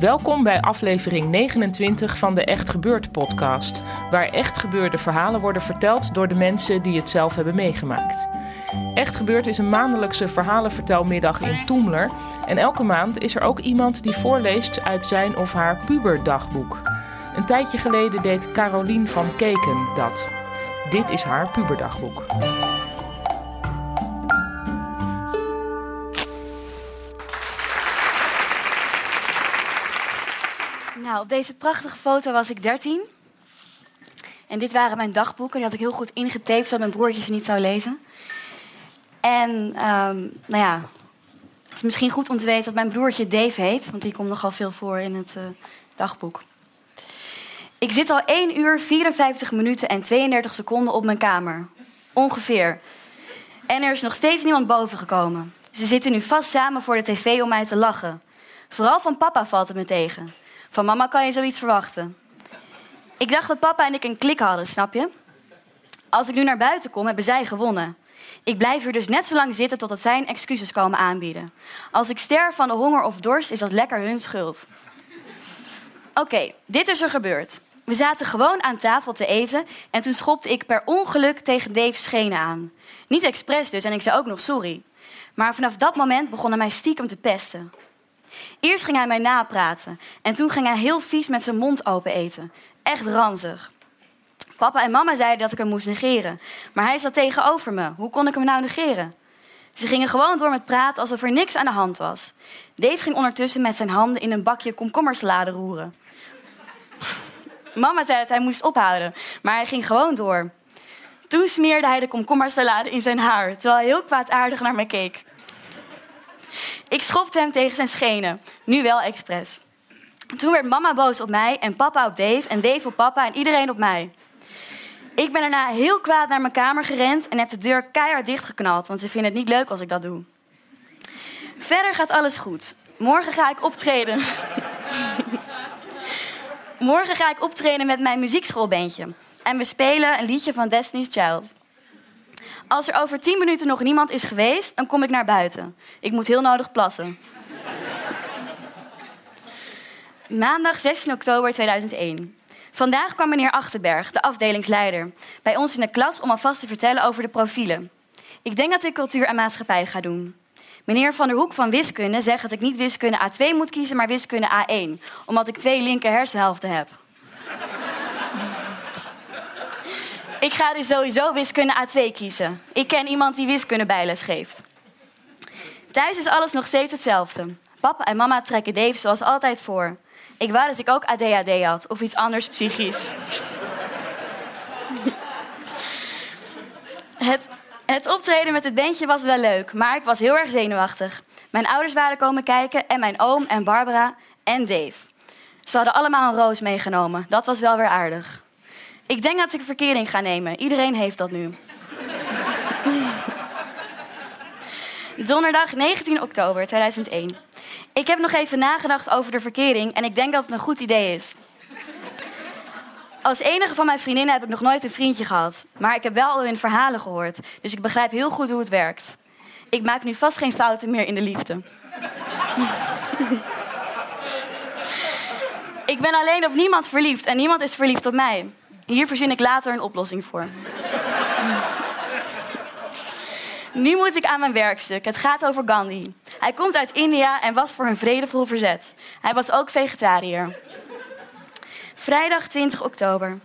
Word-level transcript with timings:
Welkom 0.00 0.42
bij 0.42 0.60
aflevering 0.60 1.28
29 1.28 2.18
van 2.18 2.34
de 2.34 2.44
Echt 2.44 2.70
Gebeurd 2.70 3.12
podcast, 3.12 3.82
waar 4.10 4.28
echt 4.28 4.58
gebeurde 4.58 4.98
verhalen 4.98 5.40
worden 5.40 5.62
verteld 5.62 6.14
door 6.14 6.28
de 6.28 6.34
mensen 6.34 6.82
die 6.82 6.96
het 6.96 7.10
zelf 7.10 7.34
hebben 7.34 7.54
meegemaakt. 7.54 8.28
Echt 8.94 9.14
Gebeurd 9.14 9.46
is 9.46 9.58
een 9.58 9.68
maandelijkse 9.68 10.28
verhalenvertelmiddag 10.28 11.40
in 11.40 11.66
Toemler 11.66 12.10
en 12.46 12.58
elke 12.58 12.82
maand 12.82 13.18
is 13.18 13.34
er 13.34 13.42
ook 13.42 13.58
iemand 13.58 14.02
die 14.02 14.14
voorleest 14.14 14.84
uit 14.84 15.06
zijn 15.06 15.36
of 15.36 15.52
haar 15.52 15.78
puberdagboek. 15.86 16.78
Een 17.36 17.46
tijdje 17.46 17.78
geleden 17.78 18.22
deed 18.22 18.52
Carolien 18.52 19.08
van 19.08 19.36
Keken 19.36 19.86
dat. 19.96 20.28
Dit 20.90 21.10
is 21.10 21.22
haar 21.22 21.48
puberdagboek. 21.48 22.24
Op 31.20 31.28
deze 31.28 31.54
prachtige 31.54 31.96
foto 31.96 32.32
was 32.32 32.50
ik 32.50 32.62
13. 32.62 33.00
En 34.46 34.58
dit 34.58 34.72
waren 34.72 34.96
mijn 34.96 35.12
dagboeken. 35.12 35.54
Die 35.54 35.64
had 35.64 35.72
ik 35.72 35.78
heel 35.80 35.92
goed 35.92 36.10
ingetaped, 36.14 36.64
zodat 36.64 36.78
mijn 36.78 36.90
broertje 36.90 37.22
ze 37.22 37.30
niet 37.30 37.44
zou 37.44 37.60
lezen. 37.60 37.98
En, 39.20 39.72
ehm, 39.76 40.18
nou 40.46 40.62
ja, 40.62 40.82
het 41.68 41.76
is 41.76 41.82
misschien 41.82 42.10
goed 42.10 42.28
om 42.28 42.36
te 42.36 42.44
weten 42.44 42.64
dat 42.64 42.74
mijn 42.74 42.88
broertje 42.88 43.26
Dave 43.26 43.60
heet. 43.60 43.90
Want 43.90 44.02
die 44.02 44.12
komt 44.12 44.28
nogal 44.28 44.50
veel 44.50 44.70
voor 44.70 45.00
in 45.00 45.14
het 45.14 45.34
uh, 45.38 45.44
dagboek. 45.96 46.42
Ik 47.78 47.92
zit 47.92 48.10
al 48.10 48.20
1 48.20 48.58
uur, 48.58 48.80
54 48.80 49.52
minuten 49.52 49.88
en 49.88 50.02
32 50.02 50.54
seconden 50.54 50.94
op 50.94 51.04
mijn 51.04 51.18
kamer. 51.18 51.66
Ongeveer. 52.12 52.80
En 53.66 53.82
er 53.82 53.92
is 53.92 54.02
nog 54.02 54.14
steeds 54.14 54.42
niemand 54.42 54.66
boven 54.66 54.98
gekomen. 54.98 55.54
Ze 55.70 55.86
zitten 55.86 56.12
nu 56.12 56.20
vast 56.20 56.50
samen 56.50 56.82
voor 56.82 56.96
de 56.96 57.02
tv 57.02 57.40
om 57.42 57.48
mij 57.48 57.66
te 57.66 57.76
lachen. 57.76 58.22
Vooral 58.68 59.00
van 59.00 59.16
papa 59.16 59.46
valt 59.46 59.68
het 59.68 59.76
me 59.76 59.84
tegen. 59.84 60.39
Van 60.72 60.84
mama 60.84 61.06
kan 61.06 61.26
je 61.26 61.32
zoiets 61.32 61.58
verwachten. 61.58 62.16
Ik 63.16 63.30
dacht 63.30 63.48
dat 63.48 63.58
papa 63.58 63.86
en 63.86 63.94
ik 63.94 64.04
een 64.04 64.18
klik 64.18 64.38
hadden, 64.38 64.66
snap 64.66 64.94
je? 64.94 65.08
Als 66.08 66.28
ik 66.28 66.34
nu 66.34 66.44
naar 66.44 66.56
buiten 66.56 66.90
kom, 66.90 67.06
hebben 67.06 67.24
zij 67.24 67.44
gewonnen. 67.44 67.96
Ik 68.44 68.58
blijf 68.58 68.82
hier 68.82 68.92
dus 68.92 69.08
net 69.08 69.26
zo 69.26 69.34
lang 69.34 69.54
zitten 69.54 69.78
totdat 69.78 70.00
zij 70.00 70.24
excuses 70.24 70.72
komen 70.72 70.98
aanbieden. 70.98 71.50
Als 71.90 72.08
ik 72.08 72.18
sterf 72.18 72.54
van 72.54 72.68
de 72.68 72.74
honger 72.74 73.02
of 73.02 73.16
dorst, 73.16 73.50
is 73.50 73.58
dat 73.58 73.72
lekker 73.72 73.98
hun 73.98 74.18
schuld. 74.18 74.66
Oké, 76.14 76.52
dit 76.66 76.88
is 76.88 77.00
er 77.00 77.10
gebeurd. 77.10 77.60
We 77.84 77.94
zaten 77.94 78.26
gewoon 78.26 78.62
aan 78.62 78.76
tafel 78.76 79.12
te 79.12 79.26
eten 79.26 79.66
en 79.90 80.02
toen 80.02 80.14
schopte 80.14 80.50
ik 80.50 80.66
per 80.66 80.82
ongeluk 80.84 81.40
tegen 81.40 81.72
Dave's 81.72 82.02
schenen 82.02 82.38
aan. 82.38 82.72
Niet 83.06 83.22
expres 83.22 83.70
dus 83.70 83.84
en 83.84 83.92
ik 83.92 84.02
zei 84.02 84.18
ook 84.18 84.26
nog 84.26 84.40
sorry. 84.40 84.82
Maar 85.34 85.54
vanaf 85.54 85.76
dat 85.76 85.96
moment 85.96 86.30
begon 86.30 86.48
hij 86.48 86.58
mij 86.58 86.70
stiekem 86.70 87.06
te 87.06 87.16
pesten. 87.16 87.72
Eerst 88.60 88.84
ging 88.84 88.96
hij 88.96 89.06
mij 89.06 89.18
napraten 89.18 90.00
en 90.22 90.34
toen 90.34 90.50
ging 90.50 90.66
hij 90.66 90.78
heel 90.78 91.00
vies 91.00 91.28
met 91.28 91.42
zijn 91.42 91.56
mond 91.56 91.86
open 91.86 92.12
eten. 92.12 92.52
Echt 92.82 93.06
ranzig. 93.06 93.72
Papa 94.56 94.82
en 94.82 94.90
mama 94.90 95.16
zeiden 95.16 95.38
dat 95.38 95.52
ik 95.52 95.58
hem 95.58 95.68
moest 95.68 95.86
negeren, 95.86 96.40
maar 96.72 96.84
hij 96.84 96.98
zat 96.98 97.14
tegenover 97.14 97.72
me. 97.72 97.92
Hoe 97.96 98.10
kon 98.10 98.26
ik 98.26 98.34
hem 98.34 98.44
nou 98.44 98.60
negeren? 98.60 99.12
Ze 99.74 99.86
gingen 99.86 100.08
gewoon 100.08 100.38
door 100.38 100.50
met 100.50 100.64
praten 100.64 101.02
alsof 101.02 101.22
er 101.22 101.32
niks 101.32 101.56
aan 101.56 101.64
de 101.64 101.70
hand 101.70 101.96
was. 101.96 102.32
Dave 102.74 103.02
ging 103.02 103.16
ondertussen 103.16 103.60
met 103.60 103.76
zijn 103.76 103.90
handen 103.90 104.22
in 104.22 104.32
een 104.32 104.42
bakje 104.42 104.72
komkommersalade 104.72 105.50
roeren. 105.50 105.94
Mama 107.74 108.04
zei 108.04 108.18
dat 108.18 108.28
hij 108.28 108.40
moest 108.40 108.62
ophouden, 108.62 109.14
maar 109.42 109.54
hij 109.54 109.66
ging 109.66 109.86
gewoon 109.86 110.14
door. 110.14 110.50
Toen 111.28 111.48
smeerde 111.48 111.86
hij 111.86 112.00
de 112.00 112.08
komkommersalade 112.08 112.90
in 112.90 113.02
zijn 113.02 113.18
haar, 113.18 113.52
terwijl 113.52 113.74
hij 113.74 113.84
heel 113.84 114.02
kwaadaardig 114.02 114.60
naar 114.60 114.74
me 114.74 114.86
keek. 114.86 115.24
Ik 117.00 117.06
schopte 117.06 117.38
hem 117.38 117.52
tegen 117.52 117.76
zijn 117.76 117.88
schenen, 117.88 118.40
nu 118.64 118.82
wel 118.82 119.00
expres. 119.00 119.60
Toen 120.36 120.52
werd 120.52 120.64
mama 120.64 120.94
boos 120.94 121.20
op 121.20 121.28
mij 121.28 121.58
en 121.58 121.76
papa 121.76 122.06
op 122.06 122.16
Dave 122.16 122.48
en 122.48 122.60
Dave 122.60 122.88
op 122.88 122.96
papa 122.96 123.26
en 123.26 123.36
iedereen 123.36 123.70
op 123.70 123.76
mij. 123.76 124.10
Ik 125.14 125.32
ben 125.32 125.40
daarna 125.40 125.66
heel 125.66 126.00
kwaad 126.00 126.28
naar 126.28 126.40
mijn 126.40 126.52
kamer 126.52 126.84
gerend 126.84 127.28
en 127.28 127.38
heb 127.38 127.48
de 127.48 127.58
deur 127.58 127.82
keihard 127.82 128.26
dichtgeknald, 128.26 128.86
want 128.86 129.00
ze 129.00 129.08
vinden 129.08 129.30
het 129.30 129.40
niet 129.40 129.48
leuk 129.48 129.70
als 129.70 129.80
ik 129.80 129.88
dat 129.88 130.02
doe. 130.02 130.22
Verder 131.58 131.94
gaat 131.94 132.10
alles 132.10 132.36
goed. 132.36 132.74
Morgen 132.96 133.32
ga 133.32 133.50
ik 133.50 133.64
optreden. 133.64 134.22
Morgen 136.78 137.16
ga 137.16 137.30
ik 137.30 137.42
optreden 137.42 137.86
met 137.86 138.00
mijn 138.00 138.20
muziekschoolbandje. 138.20 139.08
En 139.42 139.56
we 139.56 139.64
spelen 139.64 140.18
een 140.18 140.26
liedje 140.26 140.52
van 140.52 140.68
Destiny's 140.68 141.08
Child. 141.10 141.52
Als 142.70 142.88
er 142.88 142.94
over 142.94 143.20
tien 143.20 143.38
minuten 143.38 143.66
nog 143.66 143.80
niemand 143.80 144.10
is 144.10 144.24
geweest, 144.24 144.76
dan 144.76 144.86
kom 144.86 145.02
ik 145.02 145.10
naar 145.10 145.24
buiten. 145.24 145.76
Ik 146.00 146.10
moet 146.10 146.26
heel 146.26 146.40
nodig 146.40 146.72
plassen. 146.72 147.18
Maandag 150.28 150.80
16 150.80 151.12
oktober 151.12 151.52
2001. 151.52 152.38
Vandaag 152.70 153.14
kwam 153.14 153.28
meneer 153.28 153.50
Achterberg, 153.50 154.10
de 154.10 154.22
afdelingsleider, 154.22 155.10
bij 155.42 155.56
ons 155.56 155.74
in 155.74 155.80
de 155.80 155.90
klas 155.90 156.20
om 156.20 156.30
alvast 156.30 156.60
te 156.60 156.66
vertellen 156.66 157.04
over 157.04 157.22
de 157.22 157.28
profielen. 157.28 157.90
Ik 158.42 158.56
denk 158.56 158.70
dat 158.70 158.84
ik 158.84 158.94
cultuur 158.94 159.24
en 159.24 159.34
maatschappij 159.34 159.86
ga 159.86 160.00
doen. 160.00 160.36
Meneer 160.84 161.14
Van 161.14 161.28
der 161.28 161.36
Hoek 161.36 161.52
van 161.52 161.70
Wiskunde 161.70 162.20
zegt 162.20 162.42
dat 162.42 162.50
ik 162.50 162.60
niet 162.60 162.76
wiskunde 162.76 163.18
A2 163.18 163.56
moet 163.56 163.70
kiezen, 163.70 163.96
maar 163.96 164.08
wiskunde 164.08 164.48
A1, 164.48 165.02
omdat 165.24 165.48
ik 165.48 165.58
twee 165.58 165.80
linker 165.80 166.10
hersenhelften 166.10 166.70
heb. 166.70 166.88
Ik 170.40 170.52
ga 170.52 170.74
dus 170.74 170.86
sowieso 170.86 171.32
wiskunde 171.32 171.86
A2 171.86 172.12
kiezen. 172.12 172.62
Ik 172.72 172.88
ken 172.88 173.06
iemand 173.06 173.36
die 173.36 173.46
wiskunde 173.46 173.86
bijles 173.86 174.22
geeft. 174.22 174.62
Thuis 175.90 176.18
is 176.18 176.26
alles 176.26 176.52
nog 176.52 176.66
steeds 176.66 176.92
hetzelfde. 176.92 177.54
Papa 177.80 178.04
en 178.04 178.16
mama 178.16 178.40
trekken 178.40 178.74
Dave 178.74 178.98
zoals 178.98 179.22
altijd 179.22 179.60
voor. 179.60 179.96
Ik 180.38 180.50
wou 180.50 180.68
dat 180.68 180.78
ik 180.78 180.88
ook 180.88 181.04
ADHD 181.04 181.64
had 181.64 181.86
of 181.88 182.00
iets 182.00 182.14
anders 182.14 182.48
psychisch. 182.48 183.08
het, 187.30 187.48
het 187.86 188.06
optreden 188.06 188.52
met 188.52 188.64
het 188.64 188.74
bandje 188.74 189.06
was 189.06 189.22
wel 189.22 189.38
leuk, 189.38 189.72
maar 189.72 189.96
ik 189.96 190.04
was 190.04 190.18
heel 190.18 190.38
erg 190.38 190.50
zenuwachtig. 190.50 191.22
Mijn 191.50 191.66
ouders 191.66 191.92
waren 191.92 192.16
komen 192.16 192.42
kijken 192.42 192.88
en 192.88 193.00
mijn 193.00 193.20
oom 193.20 193.44
en 193.48 193.64
Barbara 193.64 194.14
en 194.44 194.66
Dave. 194.66 194.98
Ze 195.64 195.76
hadden 195.76 195.94
allemaal 195.94 196.32
een 196.32 196.38
roos 196.38 196.60
meegenomen. 196.60 197.26
Dat 197.28 197.46
was 197.46 197.60
wel 197.60 197.76
weer 197.76 197.88
aardig. 197.88 198.42
Ik 199.10 199.22
denk 199.22 199.38
dat 199.38 199.52
ik 199.52 199.62
verkering 199.62 200.10
ga 200.10 200.20
nemen. 200.20 200.60
Iedereen 200.60 200.94
heeft 200.94 201.18
dat 201.18 201.30
nu. 201.30 201.54
Donderdag 205.16 205.74
19 205.74 206.22
oktober 206.22 206.66
2001. 206.66 207.36
Ik 207.92 208.06
heb 208.06 208.18
nog 208.18 208.32
even 208.32 208.58
nagedacht 208.58 209.10
over 209.10 209.32
de 209.32 209.40
verkering 209.40 209.92
en 209.92 210.04
ik 210.04 210.14
denk 210.14 210.32
dat 210.32 210.42
het 210.44 210.52
een 210.52 210.58
goed 210.58 210.80
idee 210.80 211.14
is. 211.14 211.34
Als 213.22 213.38
enige 213.38 213.74
van 213.74 213.86
mijn 213.86 213.98
vriendinnen 213.98 214.34
heb 214.34 214.42
ik 214.42 214.48
nog 214.48 214.60
nooit 214.60 214.84
een 214.84 214.90
vriendje 214.90 215.24
gehad. 215.24 215.64
Maar 215.78 215.94
ik 215.94 216.02
heb 216.02 216.14
wel 216.14 216.28
al 216.28 216.44
hun 216.44 216.56
verhalen 216.56 217.00
gehoord, 217.00 217.38
dus 217.60 217.72
ik 217.72 217.80
begrijp 217.80 218.10
heel 218.10 218.30
goed 218.30 218.50
hoe 218.50 218.58
het 218.58 218.68
werkt. 218.68 219.16
Ik 219.68 219.82
maak 219.82 220.04
nu 220.04 220.14
vast 220.14 220.38
geen 220.38 220.52
fouten 220.52 220.90
meer 220.90 221.06
in 221.06 221.14
de 221.14 221.22
liefde. 221.22 221.52
ik 225.94 226.00
ben 226.00 226.14
alleen 226.14 226.46
op 226.46 226.54
niemand 226.54 226.88
verliefd 226.88 227.24
en 227.24 227.36
niemand 227.36 227.60
is 227.60 227.74
verliefd 227.74 228.06
op 228.06 228.14
mij. 228.14 228.46
Hier 228.90 229.06
verzin 229.06 229.30
ik 229.30 229.40
later 229.40 229.72
een 229.72 229.80
oplossing 229.80 230.24
voor. 230.24 230.46
nu 233.72 233.96
moet 233.96 234.16
ik 234.16 234.24
aan 234.24 234.40
mijn 234.40 234.52
werkstuk. 234.52 235.04
Het 235.04 235.16
gaat 235.16 235.44
over 235.44 235.62
Gandhi. 235.66 236.14
Hij 236.38 236.52
komt 236.52 236.76
uit 236.76 236.92
India 236.92 237.40
en 237.40 237.54
was 237.54 237.70
voor 237.70 237.86
een 237.86 237.96
vredevol 237.96 238.46
verzet. 238.46 238.94
Hij 239.20 239.32
was 239.32 239.50
ook 239.50 239.70
vegetariër. 239.70 240.58
Vrijdag 241.94 242.48
20 242.48 242.82
oktober. 242.82 243.38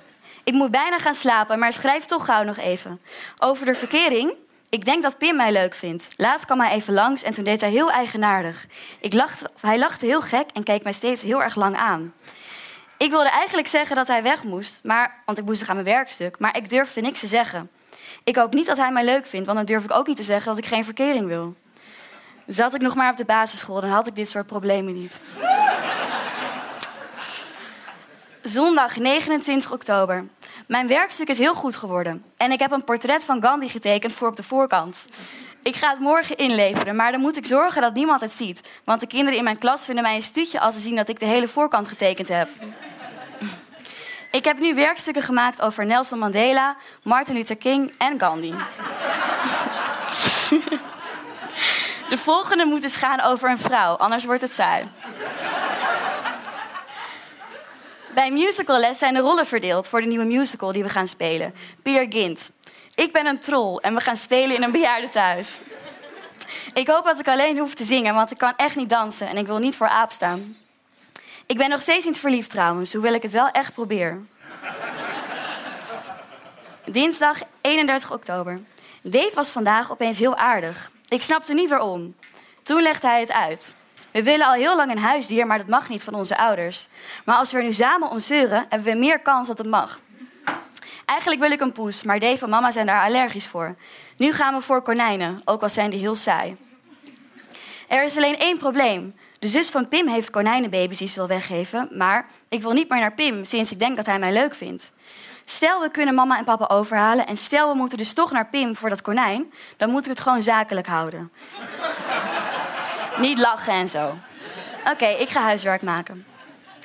Ik 0.44 0.54
moet 0.54 0.72
bijna 0.72 1.00
gaan 1.00 1.16
slapen, 1.16 1.60
maar 1.60 1.74
schrijf 1.74 2.06
toch 2.06 2.26
gauw 2.26 2.44
nog 2.44 2.58
even. 2.58 3.02
Over 3.38 3.66
de 3.66 3.76
verkering. 3.76 4.34
Ik 4.70 4.86
denk 4.86 5.04
dat 5.04 5.18
Pim 5.18 5.36
mij 5.36 5.52
leuk 5.52 5.76
vindt. 5.76 6.08
Laatst 6.18 6.46
kwam 6.46 6.60
hij 6.60 6.72
even 6.72 6.94
langs 6.94 7.24
en 7.24 7.34
toen 7.34 7.44
deed 7.44 7.62
hij 7.62 7.70
heel 7.70 7.92
eigenaardig. 7.92 8.66
Ik 9.00 9.30
hij 9.62 9.80
lachte 9.80 10.06
heel 10.06 10.22
gek 10.22 10.50
en 10.54 10.64
keek 10.64 10.84
mij 10.84 10.94
steeds 10.94 11.22
heel 11.22 11.44
erg 11.44 11.56
lang 11.56 11.76
aan. 11.78 12.14
Ik 13.06 13.12
wilde 13.12 13.30
eigenlijk 13.30 13.68
zeggen 13.68 13.96
dat 13.96 14.08
hij 14.08 14.24
weg 14.24 14.44
moest, 14.44 14.80
maar, 14.84 15.22
want 15.26 15.38
ik 15.38 15.46
moest 15.46 15.60
nog 15.60 15.70
aan 15.70 15.76
mijn 15.76 15.88
werkstuk, 15.88 16.40
maar 16.40 16.58
ik 16.58 16.70
durfde 16.70 17.02
niks 17.02 17.20
te 17.20 17.28
zeggen. 17.28 17.70
Ik 18.24 18.36
hoop 18.36 18.54
niet 18.54 18.66
dat 18.66 18.78
hij 18.78 18.92
mij 18.92 19.04
leuk 19.04 19.26
vindt, 19.26 19.46
want 19.46 19.58
dan 19.58 19.66
durf 19.66 19.84
ik 19.84 19.92
ook 19.92 20.08
niet 20.08 20.18
te 20.18 20.24
zeggen 20.24 20.48
dat 20.48 20.58
ik 20.58 20.66
geen 20.66 20.86
verkering 20.86 21.28
wil. 21.28 21.56
Zat 22.48 22.74
ik 22.74 22.82
nog 22.82 22.96
maar 22.96 23.12
op 23.12 23.18
de 23.18 23.26
basisschool, 23.26 23.82
dan 23.82 23.90
had 23.90 24.08
ik 24.08 24.16
dit 24.16 24.30
soort 24.30 24.46
problemen 24.46 24.94
niet. 24.94 25.20
Zondag 28.42 28.98
29 28.98 29.72
oktober. 29.72 30.28
Mijn 30.68 30.88
werkstuk 30.88 31.30
is 31.30 31.38
heel 31.38 31.56
goed 31.56 31.76
geworden. 31.76 32.24
En 32.38 32.52
ik 32.52 32.60
heb 32.60 32.72
een 32.72 32.84
portret 32.84 33.24
van 33.24 33.42
Gandhi 33.42 33.70
getekend 33.70 34.14
voor 34.14 34.28
op 34.28 34.36
de 34.36 34.44
voorkant. 34.44 35.06
Ik 35.64 35.76
ga 35.76 35.90
het 35.90 36.00
morgen 36.00 36.38
inleveren, 36.38 36.96
maar 36.96 37.12
dan 37.12 37.22
moet 37.22 37.38
ik 37.38 37.46
zorgen 37.46 37.82
dat 37.82 37.94
niemand 37.94 38.22
het 38.22 38.34
ziet. 38.34 38.70
Want 38.84 39.00
de 39.00 39.08
kinderen 39.08 39.38
in 39.38 39.44
mijn 39.44 39.58
klas 39.58 39.86
vinden 39.86 40.04
mij 40.04 40.16
een 40.16 40.22
stuutje 40.22 40.60
als 40.60 40.76
ze 40.76 40.82
zien 40.82 40.96
dat 40.96 41.10
ik 41.10 41.20
de 41.20 41.26
hele 41.26 41.48
voorkant 41.48 41.88
getekend 41.88 42.28
heb. 42.28 42.50
Ik 44.36 44.46
heb 44.46 44.60
nu 44.60 44.74
werkstukken 44.74 45.24
gemaakt 45.24 45.62
over 45.62 45.86
Nelson 45.86 46.20
Mandela, 46.20 46.76
Martin 47.04 47.36
Luther 47.36 47.56
King 47.56 47.94
en 47.98 48.20
Gandhi. 48.20 48.54
De 52.10 52.18
volgende 52.18 52.66
moet 52.66 52.84
eens 52.84 52.96
gaan 52.96 53.22
over 53.22 53.50
een 53.50 53.58
vrouw, 53.58 53.96
anders 53.96 54.26
wordt 54.26 54.42
het 54.42 54.54
saai. 54.54 54.84
Bij 58.14 58.32
musicalles 58.32 58.98
zijn 58.98 59.14
de 59.14 59.20
rollen 59.20 59.48
verdeeld 59.48 59.88
voor 59.88 60.02
de 60.02 60.08
nieuwe 60.08 60.26
musical 60.26 60.72
die 60.72 60.84
we 60.84 60.90
gaan 60.90 61.08
spelen. 61.08 61.54
Peer 61.84 62.06
Gint. 62.10 62.52
Ik 62.96 63.14
ben 63.14 63.26
een 63.26 63.40
troll 63.40 63.78
en 63.78 63.94
we 63.94 64.02
gaan 64.02 64.18
spelen 64.18 64.56
in 64.56 64.64
een 64.64 64.72
bejaardentehuis. 64.72 65.60
Ik 66.74 66.88
hoop 66.88 67.04
dat 67.04 67.20
ik 67.20 67.28
alleen 67.28 67.58
hoef 67.58 67.74
te 67.74 67.84
zingen, 67.84 68.16
want 68.16 68.32
ik 68.32 68.38
kan 68.38 68.54
echt 68.56 68.76
niet 68.76 68.90
dansen 68.90 69.28
en 69.28 69.38
ik 69.38 69.48
wil 69.48 69.58
niet 69.58 69.76
voor 69.76 69.88
aap 69.88 70.12
staan. 70.12 70.56
Ik 71.48 71.58
ben 71.58 71.70
nog 71.70 71.82
steeds 71.82 72.06
niet 72.06 72.18
verliefd 72.18 72.50
trouwens, 72.50 72.94
hoewel 72.94 73.14
ik 73.14 73.22
het 73.22 73.32
wel 73.32 73.50
echt 73.50 73.74
probeer. 73.74 74.26
Dinsdag 76.86 77.40
31 77.62 78.12
oktober. 78.12 78.58
Dave 79.02 79.32
was 79.34 79.50
vandaag 79.50 79.92
opeens 79.92 80.20
heel 80.20 80.36
aardig. 80.36 80.92
Ik 81.08 81.22
snapte 81.22 81.54
niet 81.54 81.70
waarom. 81.70 82.16
Toen 82.64 82.82
legde 82.82 83.08
hij 83.08 83.20
het 83.20 83.32
uit. 83.32 83.76
We 84.12 84.24
willen 84.24 84.48
al 84.48 84.54
heel 84.54 84.76
lang 84.76 84.92
een 84.92 84.98
huisdier, 84.98 85.48
maar 85.48 85.58
dat 85.58 85.68
mag 85.68 85.90
niet 85.90 86.04
van 86.04 86.14
onze 86.14 86.38
ouders. 86.38 86.88
Maar 87.26 87.36
als 87.36 87.52
we 87.52 87.58
er 87.58 87.64
nu 87.64 87.74
samen 87.74 88.10
om 88.10 88.20
zeuren, 88.20 88.66
hebben 88.70 88.94
we 88.94 89.00
meer 89.00 89.20
kans 89.20 89.48
dat 89.48 89.58
het 89.58 89.68
mag. 89.68 90.00
Eigenlijk 91.06 91.42
wil 91.42 91.52
ik 91.52 91.62
een 91.62 91.72
poes, 91.72 92.04
maar 92.04 92.20
Dave 92.20 92.44
en 92.44 92.50
mama 92.50 92.72
zijn 92.72 92.86
daar 92.86 93.04
allergisch 93.04 93.48
voor. 93.48 93.76
Nu 94.18 94.32
gaan 94.32 94.54
we 94.54 94.62
voor 94.62 94.82
konijnen, 94.82 95.36
ook 95.46 95.62
al 95.62 95.70
zijn 95.70 95.90
die 95.90 96.00
heel 96.00 96.16
saai. 96.16 96.58
Er 97.88 98.04
is 98.04 98.18
alleen 98.18 98.38
één 98.38 98.58
probleem. 98.58 99.16
De 99.46 99.52
zus 99.52 99.70
van 99.70 99.88
Pim 99.88 100.08
heeft 100.08 100.30
konijnenbaby's 100.30 100.98
die 100.98 101.08
ze 101.08 101.16
wil 101.16 101.28
weggeven, 101.28 101.90
maar 101.92 102.28
ik 102.50 102.62
wil 102.62 102.72
niet 102.72 102.90
meer 102.90 103.00
naar 103.00 103.14
Pim 103.14 103.44
sinds 103.44 103.72
ik 103.72 103.80
denk 103.80 103.96
dat 103.96 104.06
hij 104.06 104.20
mij 104.20 104.34
leuk 104.34 104.56
vindt. 104.56 104.92
Stel 105.44 105.82
we 105.82 105.90
kunnen 105.90 106.16
mama 106.16 106.38
en 106.38 106.44
papa 106.44 106.76
overhalen 106.76 107.28
en 107.28 107.38
stel 107.38 107.70
we 107.70 107.76
moeten 107.76 107.98
dus 107.98 108.14
toch 108.14 108.32
naar 108.32 108.48
Pim 108.48 108.76
voor 108.76 108.90
dat 108.90 109.02
konijn, 109.02 109.54
dan 109.78 109.90
moeten 109.90 110.12
we 110.12 110.18
het 110.18 110.28
gewoon 110.28 110.42
zakelijk 110.42 110.88
houden. 110.88 111.32
niet 113.18 113.38
lachen 113.38 113.74
en 113.74 113.90
zo. 113.90 114.16
Oké, 114.92 115.06
ik 115.06 115.30
ga 115.30 115.42
huiswerk 115.42 115.82
maken. 115.82 116.26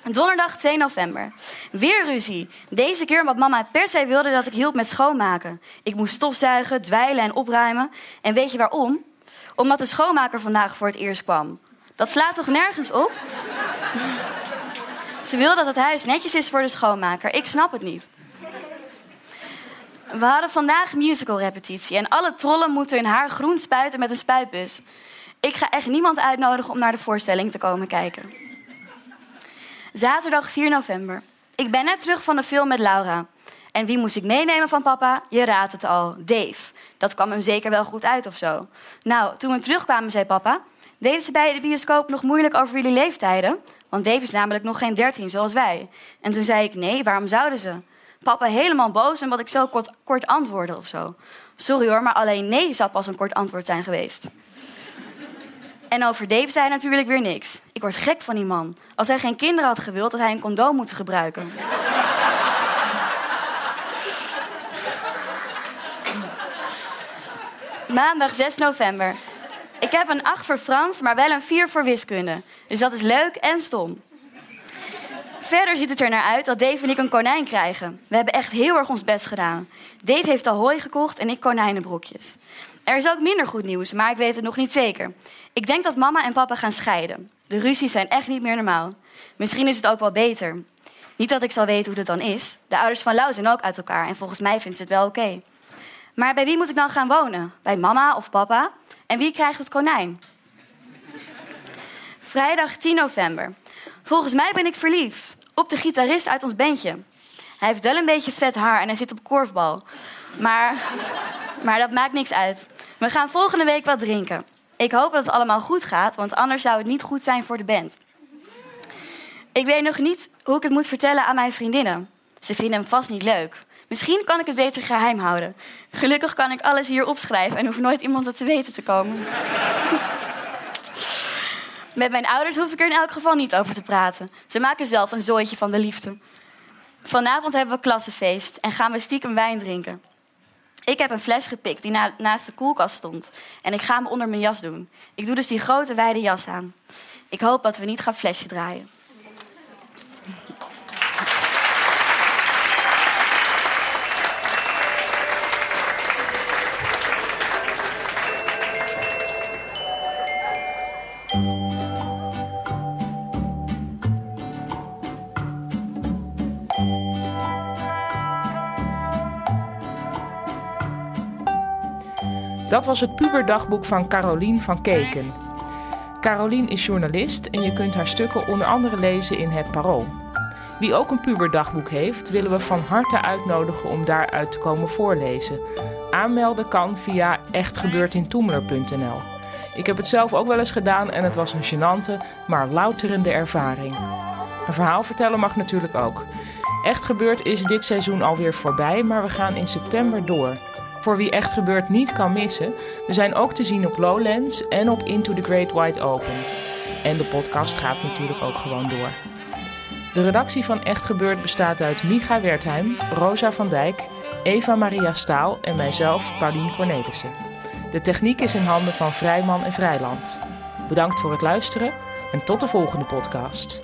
Donderdag 0.04 0.56
2 0.56 0.76
november. 0.76 1.32
Weer 1.70 2.04
ruzie. 2.04 2.48
Deze 2.68 3.04
keer 3.04 3.20
omdat 3.20 3.36
mama 3.36 3.68
per 3.72 3.88
se 3.88 4.06
wilde 4.06 4.30
dat 4.30 4.46
ik 4.46 4.52
hielp 4.52 4.74
met 4.74 4.88
schoonmaken. 4.88 5.60
Ik 5.82 5.94
moest 5.94 6.14
stofzuigen, 6.14 6.82
dweilen 6.82 7.24
en 7.24 7.34
opruimen. 7.34 7.90
En 8.20 8.34
weet 8.34 8.52
je 8.52 8.58
waarom? 8.58 9.04
Omdat 9.54 9.78
de 9.78 9.86
schoonmaker 9.86 10.40
vandaag 10.40 10.76
voor 10.76 10.86
het 10.86 10.96
eerst 10.96 11.24
kwam. 11.24 11.58
Dat 12.00 12.08
slaat 12.08 12.34
toch 12.34 12.46
nergens 12.46 12.92
op? 12.92 13.12
Ze 15.22 15.36
wil 15.36 15.54
dat 15.54 15.66
het 15.66 15.76
huis 15.76 16.04
netjes 16.04 16.34
is 16.34 16.48
voor 16.48 16.60
de 16.60 16.68
schoonmaker. 16.68 17.34
Ik 17.34 17.46
snap 17.46 17.72
het 17.72 17.82
niet. 17.82 18.06
We 20.12 20.24
hadden 20.24 20.50
vandaag 20.50 20.94
musical 20.94 21.38
repetitie 21.38 21.96
en 21.96 22.08
alle 22.08 22.34
trollen 22.34 22.70
moeten 22.70 22.96
hun 22.96 23.06
haar 23.06 23.30
groen 23.30 23.58
spuiten 23.58 23.98
met 23.98 24.10
een 24.10 24.16
spuitbus. 24.16 24.80
Ik 25.40 25.54
ga 25.54 25.68
echt 25.70 25.86
niemand 25.86 26.18
uitnodigen 26.18 26.72
om 26.72 26.78
naar 26.78 26.92
de 26.92 26.98
voorstelling 26.98 27.50
te 27.50 27.58
komen 27.58 27.86
kijken. 27.86 28.32
Zaterdag 29.92 30.50
4 30.50 30.70
november. 30.70 31.22
Ik 31.54 31.70
ben 31.70 31.84
net 31.84 32.00
terug 32.00 32.22
van 32.22 32.36
de 32.36 32.42
film 32.42 32.68
met 32.68 32.78
Laura. 32.78 33.26
En 33.72 33.86
wie 33.86 33.98
moest 33.98 34.16
ik 34.16 34.24
meenemen 34.24 34.68
van 34.68 34.82
papa? 34.82 35.22
Je 35.28 35.44
raadt 35.44 35.72
het 35.72 35.84
al, 35.84 36.14
Dave. 36.18 36.72
Dat 36.98 37.14
kwam 37.14 37.30
hem 37.30 37.40
zeker 37.40 37.70
wel 37.70 37.84
goed 37.84 38.04
uit 38.04 38.26
of 38.26 38.36
zo. 38.36 38.66
Nou, 39.02 39.36
toen 39.36 39.52
we 39.52 39.58
terugkwamen, 39.58 40.10
zei 40.10 40.24
papa... 40.24 40.60
deden 41.00 41.20
ze 41.20 41.32
bij 41.32 41.54
de 41.54 41.60
bioscoop 41.60 42.08
nog 42.08 42.22
moeilijk 42.22 42.54
over 42.54 42.76
jullie 42.76 42.92
leeftijden? 42.92 43.58
Want 43.88 44.04
Dave 44.04 44.22
is 44.22 44.30
namelijk 44.30 44.64
nog 44.64 44.78
geen 44.78 44.94
dertien, 44.94 45.30
zoals 45.30 45.52
wij. 45.52 45.88
En 46.20 46.32
toen 46.32 46.44
zei 46.44 46.64
ik, 46.64 46.74
nee, 46.74 47.02
waarom 47.02 47.26
zouden 47.26 47.58
ze? 47.58 47.74
Papa 48.22 48.46
helemaal 48.46 48.90
boos 48.90 49.22
omdat 49.22 49.40
ik 49.40 49.48
zo 49.48 49.66
kort, 49.66 49.90
kort 50.04 50.26
antwoordde 50.26 50.76
of 50.76 50.86
zo. 50.86 51.14
Sorry 51.56 51.88
hoor, 51.88 52.02
maar 52.02 52.12
alleen 52.12 52.48
nee 52.48 52.74
zou 52.74 52.90
pas 52.90 53.06
een 53.06 53.16
kort 53.16 53.34
antwoord 53.34 53.66
zijn 53.66 53.84
geweest. 53.84 54.26
En 55.88 56.04
over 56.04 56.28
Dave 56.28 56.50
zei 56.50 56.66
hij 56.66 56.76
natuurlijk 56.76 57.08
weer 57.08 57.20
niks. 57.20 57.60
Ik 57.72 57.80
word 57.80 57.96
gek 57.96 58.22
van 58.22 58.34
die 58.34 58.44
man. 58.44 58.76
Als 58.94 59.08
hij 59.08 59.18
geen 59.18 59.36
kinderen 59.36 59.68
had 59.68 59.78
gewild, 59.78 60.12
had 60.12 60.20
hij 60.20 60.30
een 60.30 60.40
condoom 60.40 60.76
moeten 60.76 60.96
gebruiken. 60.96 61.52
Maandag 68.00 68.34
6 68.34 68.56
november. 68.56 69.14
Ik 69.90 69.96
heb 69.96 70.08
een 70.08 70.22
8 70.22 70.46
voor 70.46 70.58
Frans, 70.58 71.00
maar 71.00 71.14
wel 71.14 71.30
een 71.30 71.42
4 71.42 71.68
voor 71.68 71.84
wiskunde. 71.84 72.42
Dus 72.66 72.78
dat 72.78 72.92
is 72.92 73.00
leuk 73.00 73.36
en 73.36 73.60
stom. 73.60 74.00
Verder 75.40 75.76
ziet 75.76 75.90
het 75.90 76.00
er 76.00 76.08
naar 76.08 76.22
uit 76.22 76.46
dat 76.46 76.58
Dave 76.58 76.82
en 76.82 76.90
ik 76.90 76.98
een 76.98 77.08
konijn 77.08 77.44
krijgen. 77.44 78.00
We 78.08 78.16
hebben 78.16 78.34
echt 78.34 78.52
heel 78.52 78.76
erg 78.76 78.88
ons 78.88 79.04
best 79.04 79.26
gedaan. 79.26 79.68
Dave 80.04 80.30
heeft 80.30 80.46
al 80.46 80.56
hooi 80.56 80.80
gekocht 80.80 81.18
en 81.18 81.28
ik 81.28 81.40
konijnenbrokjes. 81.40 82.34
Er 82.84 82.96
is 82.96 83.08
ook 83.08 83.20
minder 83.20 83.46
goed 83.46 83.64
nieuws, 83.64 83.92
maar 83.92 84.10
ik 84.10 84.16
weet 84.16 84.34
het 84.34 84.44
nog 84.44 84.56
niet 84.56 84.72
zeker. 84.72 85.12
Ik 85.52 85.66
denk 85.66 85.84
dat 85.84 85.96
mama 85.96 86.24
en 86.24 86.32
papa 86.32 86.54
gaan 86.54 86.72
scheiden. 86.72 87.30
De 87.46 87.58
ruzies 87.58 87.92
zijn 87.92 88.08
echt 88.08 88.28
niet 88.28 88.42
meer 88.42 88.56
normaal. 88.56 88.92
Misschien 89.36 89.68
is 89.68 89.76
het 89.76 89.86
ook 89.86 90.00
wel 90.00 90.12
beter. 90.12 90.62
Niet 91.16 91.28
dat 91.28 91.42
ik 91.42 91.52
zal 91.52 91.66
weten 91.66 91.86
hoe 91.86 92.04
dat 92.04 92.18
dan 92.18 92.26
is. 92.26 92.58
De 92.68 92.78
ouders 92.78 93.02
van 93.02 93.14
Lau 93.14 93.32
zijn 93.32 93.48
ook 93.48 93.60
uit 93.60 93.76
elkaar 93.76 94.06
en 94.06 94.16
volgens 94.16 94.40
mij 94.40 94.60
vindt 94.60 94.76
ze 94.76 94.82
het 94.82 94.92
wel 94.92 95.06
oké. 95.06 95.40
Maar 96.14 96.34
bij 96.34 96.44
wie 96.44 96.56
moet 96.56 96.68
ik 96.68 96.76
dan 96.76 96.90
gaan 96.90 97.08
wonen? 97.08 97.52
Bij 97.62 97.76
mama 97.76 98.16
of 98.16 98.30
papa? 98.30 98.70
En 99.10 99.18
wie 99.18 99.32
krijgt 99.32 99.58
het 99.58 99.68
konijn? 99.68 100.20
Vrijdag 102.18 102.76
10 102.76 102.94
november. 102.94 103.54
Volgens 104.02 104.32
mij 104.32 104.50
ben 104.54 104.66
ik 104.66 104.74
verliefd 104.74 105.36
op 105.54 105.68
de 105.68 105.76
gitarist 105.76 106.28
uit 106.28 106.42
ons 106.42 106.56
bandje. 106.56 106.98
Hij 107.58 107.68
heeft 107.68 107.82
wel 107.82 107.96
een 107.96 108.04
beetje 108.04 108.32
vet 108.32 108.54
haar 108.54 108.80
en 108.80 108.86
hij 108.86 108.96
zit 108.96 109.12
op 109.12 109.24
korfbal. 109.24 109.82
Maar, 110.38 110.74
maar 111.62 111.78
dat 111.78 111.90
maakt 111.90 112.12
niks 112.12 112.32
uit. 112.32 112.68
We 112.98 113.10
gaan 113.10 113.30
volgende 113.30 113.64
week 113.64 113.84
wat 113.84 113.98
drinken. 113.98 114.44
Ik 114.76 114.92
hoop 114.92 115.12
dat 115.12 115.24
het 115.24 115.34
allemaal 115.34 115.60
goed 115.60 115.84
gaat, 115.84 116.14
want 116.14 116.34
anders 116.34 116.62
zou 116.62 116.78
het 116.78 116.86
niet 116.86 117.02
goed 117.02 117.22
zijn 117.22 117.44
voor 117.44 117.56
de 117.56 117.64
band. 117.64 117.96
Ik 119.52 119.66
weet 119.66 119.82
nog 119.82 119.98
niet 119.98 120.28
hoe 120.44 120.56
ik 120.56 120.62
het 120.62 120.72
moet 120.72 120.86
vertellen 120.86 121.26
aan 121.26 121.34
mijn 121.34 121.52
vriendinnen. 121.52 122.10
Ze 122.40 122.54
vinden 122.54 122.74
hem 122.74 122.88
vast 122.88 123.10
niet 123.10 123.22
leuk. 123.22 123.64
Misschien 123.90 124.22
kan 124.24 124.40
ik 124.40 124.46
het 124.46 124.56
beter 124.56 124.82
geheim 124.82 125.18
houden. 125.18 125.56
Gelukkig 125.90 126.34
kan 126.34 126.50
ik 126.50 126.60
alles 126.60 126.88
hier 126.88 127.06
opschrijven 127.06 127.58
en 127.58 127.66
hoeft 127.66 127.78
nooit 127.78 128.00
iemand 128.00 128.26
het 128.26 128.36
te 128.36 128.44
weten 128.44 128.72
te 128.72 128.82
komen. 128.82 129.18
Met 131.92 132.10
mijn 132.10 132.26
ouders 132.26 132.56
hoef 132.56 132.72
ik 132.72 132.80
er 132.80 132.86
in 132.86 132.96
elk 132.96 133.10
geval 133.10 133.34
niet 133.34 133.54
over 133.54 133.74
te 133.74 133.82
praten. 133.82 134.30
Ze 134.46 134.60
maken 134.60 134.86
zelf 134.86 135.12
een 135.12 135.20
zooitje 135.20 135.56
van 135.56 135.70
de 135.70 135.78
liefde. 135.78 136.18
Vanavond 137.02 137.52
hebben 137.52 137.74
we 137.74 137.80
klassenfeest 137.80 138.56
en 138.56 138.70
gaan 138.70 138.92
we 138.92 138.98
stiekem 138.98 139.34
wijn 139.34 139.58
drinken. 139.58 140.02
Ik 140.84 140.98
heb 140.98 141.10
een 141.10 141.20
fles 141.20 141.46
gepikt 141.46 141.82
die 141.82 141.98
naast 142.18 142.46
de 142.46 142.52
koelkast 142.52 142.96
stond. 142.96 143.30
En 143.62 143.72
ik 143.72 143.82
ga 143.82 143.94
hem 143.94 144.06
onder 144.06 144.28
mijn 144.28 144.40
jas 144.40 144.60
doen. 144.60 144.88
Ik 145.14 145.26
doe 145.26 145.34
dus 145.34 145.46
die 145.46 145.60
grote 145.60 145.94
wijde 145.94 146.20
jas 146.20 146.46
aan. 146.48 146.74
Ik 147.28 147.40
hoop 147.40 147.62
dat 147.62 147.78
we 147.78 147.84
niet 147.84 148.00
gaan 148.00 148.14
flesje 148.14 148.48
draaien. 148.48 148.99
Dat 172.70 172.84
was 172.84 173.00
het 173.00 173.14
puberdagboek 173.14 173.84
van 173.84 174.08
Carolien 174.08 174.62
van 174.62 174.82
Keken. 174.82 175.32
Carolien 176.20 176.68
is 176.68 176.86
journalist 176.86 177.46
en 177.46 177.62
je 177.62 177.72
kunt 177.72 177.94
haar 177.94 178.06
stukken 178.06 178.46
onder 178.46 178.66
andere 178.66 178.98
lezen 178.98 179.38
in 179.38 179.48
Het 179.48 179.70
Parool. 179.70 180.06
Wie 180.78 180.94
ook 180.94 181.10
een 181.10 181.20
puberdagboek 181.20 181.88
heeft, 181.88 182.30
willen 182.30 182.50
we 182.50 182.60
van 182.60 182.80
harte 182.88 183.22
uitnodigen 183.22 183.90
om 183.90 184.04
daaruit 184.04 184.52
te 184.52 184.58
komen 184.58 184.88
voorlezen. 184.88 185.60
Aanmelden 186.10 186.68
kan 186.68 186.98
via 186.98 187.38
echtgebeurtintoemler.nl. 187.50 189.20
Ik 189.74 189.86
heb 189.86 189.96
het 189.96 190.08
zelf 190.08 190.34
ook 190.34 190.46
wel 190.46 190.58
eens 190.58 190.70
gedaan 190.70 191.10
en 191.10 191.24
het 191.24 191.34
was 191.34 191.52
een 191.52 191.64
gênante, 191.64 192.24
maar 192.46 192.68
louterende 192.68 193.30
ervaring. 193.30 193.96
Een 194.66 194.74
verhaal 194.74 195.02
vertellen 195.02 195.40
mag 195.40 195.56
natuurlijk 195.56 195.94
ook. 195.94 196.24
Echt 196.84 197.04
gebeurd 197.04 197.44
is 197.44 197.62
dit 197.62 197.84
seizoen 197.84 198.22
alweer 198.22 198.54
voorbij, 198.54 199.02
maar 199.02 199.22
we 199.22 199.28
gaan 199.28 199.54
in 199.56 199.66
september 199.66 200.26
door. 200.26 200.56
Voor 201.00 201.16
wie 201.16 201.30
Echt 201.30 201.52
gebeurd 201.52 201.88
niet 201.88 202.12
kan 202.12 202.32
missen, 202.32 202.74
we 203.06 203.12
zijn 203.12 203.34
ook 203.34 203.52
te 203.52 203.64
zien 203.64 203.86
op 203.86 203.98
Lowlands 203.98 204.68
en 204.68 204.90
op 204.90 205.02
Into 205.02 205.34
the 205.34 205.42
Great 205.42 205.72
Wide 205.72 206.00
Open. 206.00 206.34
En 207.04 207.16
de 207.16 207.24
podcast 207.24 207.78
gaat 207.78 208.02
natuurlijk 208.02 208.42
ook 208.42 208.54
gewoon 208.54 208.88
door. 208.88 209.08
De 210.14 210.24
redactie 210.24 210.64
van 210.64 210.82
Echt 210.82 211.04
Gebeurd 211.04 211.42
bestaat 211.42 211.80
uit 211.80 212.02
Micha 212.02 212.40
Wertheim, 212.40 212.96
Rosa 213.14 213.52
van 213.52 213.68
Dijk, 213.68 214.02
Eva 214.42 214.74
Maria 214.74 215.12
Staal 215.12 215.58
en 215.62 215.76
mijzelf, 215.76 216.38
Paulien 216.38 216.74
Cornelissen. 216.76 217.30
De 217.90 218.00
techniek 218.00 218.40
is 218.40 218.54
in 218.54 218.62
handen 218.62 218.92
van 218.92 219.12
Vrijman 219.12 219.64
en 219.64 219.72
Vrijland. 219.72 220.38
Bedankt 220.88 221.20
voor 221.20 221.32
het 221.32 221.40
luisteren 221.40 221.92
en 222.32 222.44
tot 222.44 222.60
de 222.60 222.66
volgende 222.66 223.04
podcast. 223.04 223.80